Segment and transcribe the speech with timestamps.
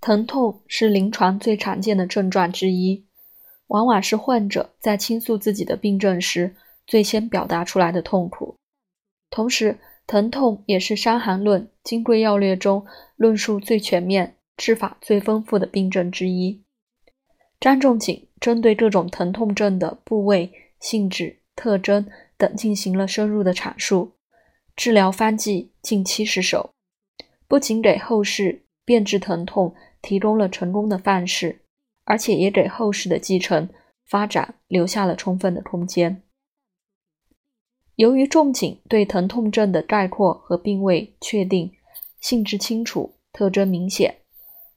[0.00, 3.04] 疼痛是临床最常见的症状之一，
[3.66, 8.56] 往往是患者在倾诉自己的病症时最先表达出来的痛苦。
[9.28, 12.84] 同时，疼痛也是《伤寒论》《金匮要略》中
[13.16, 16.62] 论述最全面、治法最丰富的病症之一。
[17.60, 22.08] 张仲景针对各种疼痛症的部位、性质、特征
[22.38, 24.12] 等进行了深入的阐述，
[24.74, 26.70] 治疗方剂近七十首，
[27.46, 29.72] 不仅给后世辨治疼痛。
[30.02, 31.60] 提供了成功的范式，
[32.04, 33.68] 而且也给后世的继承
[34.06, 36.22] 发展留下了充分的空间。
[37.96, 41.70] 由于仲景对疼痛症的概括和病位确定、
[42.18, 44.22] 性质清楚、特征明显，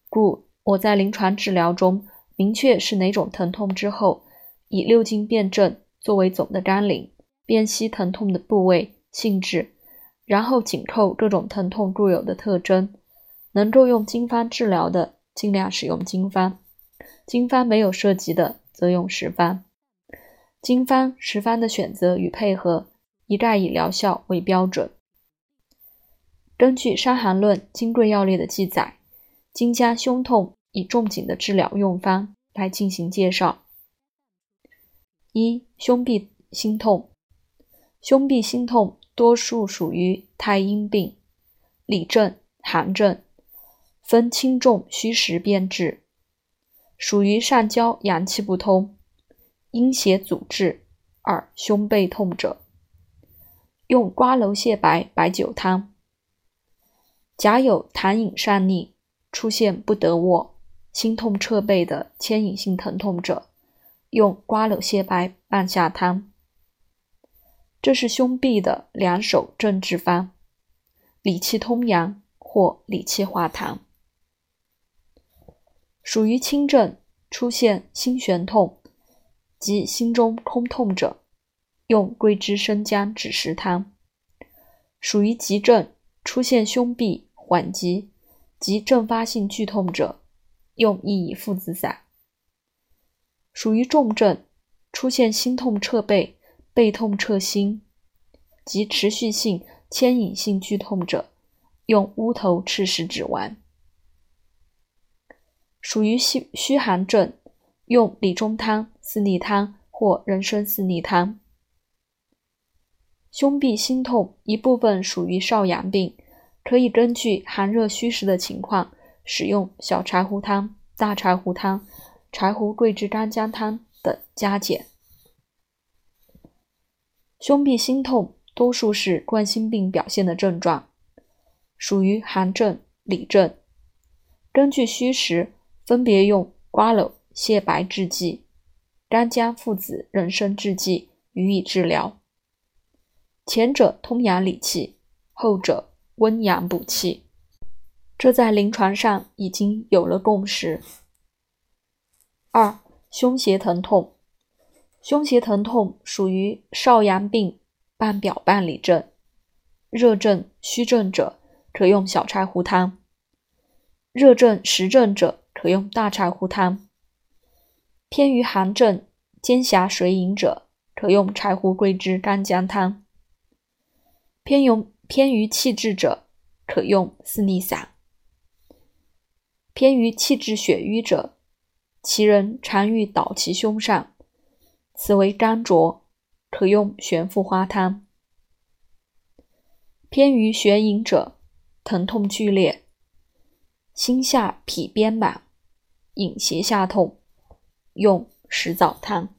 [0.10, 4.24] 故我在临床治疗中明确是哪种疼痛之后，
[4.68, 7.10] 以六经辨证作为总的纲领，
[7.46, 9.72] 辨析疼痛的部位、性质，
[10.26, 12.94] 然后紧扣各种疼痛固有的特征。
[13.54, 16.60] 能够用经方治疗的，尽量使用经方；
[17.26, 19.64] 经方没有涉及的，则用实方。
[20.62, 22.88] 经方、实方的选择与配合，
[23.28, 24.92] 一概以疗效为标准。
[26.58, 28.98] 根据《伤寒论》《金匮要略》的记载，
[29.54, 33.64] 今将胸痛以仲景的治疗用方来进行介绍。
[35.34, 37.10] 一、胸痹心痛。
[38.02, 41.16] 胸痹心痛多数属于太阴病，
[41.86, 43.23] 里症、寒症。
[44.04, 46.04] 分轻重虚实辨治，
[46.98, 48.98] 属于上焦阳气不通、
[49.72, 50.86] 阴邪阻滞
[51.22, 52.62] 二胸背痛者，
[53.88, 55.94] 用瓜蒌泻白白酒汤。
[57.38, 58.94] 甲有痰饮上逆、
[59.32, 60.60] 出现不得卧、
[60.92, 63.50] 心痛彻背的牵引性疼痛者，
[64.12, 66.30] 用瓜蒌泻白半夏汤。
[67.82, 70.32] 这是胸痹的两手正治方，
[71.22, 73.80] 理气通阳或理气化痰。
[76.04, 76.98] 属于轻症，
[77.32, 78.78] 出现心悬痛
[79.58, 81.24] 及心中空痛者，
[81.88, 83.86] 用桂枝生姜枳实汤；
[85.00, 85.90] 属于急症，
[86.26, 88.12] 出现胸痹缓急
[88.60, 90.20] 及阵发性剧痛者，
[90.76, 92.02] 用薏苡附子散；
[93.54, 94.44] 属于重症，
[94.92, 96.38] 出现心痛彻背、
[96.74, 97.82] 背痛彻心
[98.66, 101.32] 及持续性牵引性剧痛者，
[101.86, 103.63] 用乌头赤石脂丸。
[105.84, 107.34] 属于虚虚寒症，
[107.88, 111.40] 用理中汤、四逆汤或人参四逆汤。
[113.30, 116.16] 胸痹心痛一部分属于少阳病，
[116.64, 118.94] 可以根据寒热虚实的情况，
[119.26, 121.86] 使用小柴胡汤、大柴胡汤、
[122.32, 124.86] 柴胡桂枝干姜汤等加减。
[127.42, 130.88] 胸痹心痛多数是冠心病表现的症状，
[131.78, 133.54] 属于寒症、里症，
[134.54, 135.52] 根据虚实。
[135.86, 138.46] 分别用瓜蒌泻白制剂、
[139.10, 142.20] 干姜附子人参制剂予以治疗。
[143.46, 144.96] 前者通阳理气，
[145.34, 147.24] 后者温阳补气，
[148.18, 150.82] 这在临床上已经有了共识。
[152.52, 152.80] 二、
[153.12, 154.14] 胸胁疼痛，
[155.02, 157.60] 胸胁疼痛属于少阳病
[157.98, 159.04] 半表半里症，
[159.90, 161.38] 热症、虚症者
[161.74, 163.00] 可用小柴胡汤，
[164.14, 165.43] 热症、实症者。
[165.54, 166.88] 可用大柴胡汤。
[168.10, 169.06] 偏于寒症、
[169.42, 173.04] 兼狭水饮者，可用柴胡桂枝干姜汤。
[174.44, 176.28] 偏用偏于气滞者，
[176.68, 177.96] 可用四逆散。
[179.74, 181.38] 偏于气滞血瘀者，
[182.02, 184.14] 其人常欲倒其胸上，
[184.94, 186.06] 此为肝浊，
[186.52, 188.06] 可用玄附花汤。
[190.10, 191.40] 偏于血饮者，
[191.84, 192.84] 疼痛剧烈，
[193.96, 195.43] 心下痞边满。
[196.16, 197.18] 引胁下痛，
[197.94, 199.30] 用石枣汤。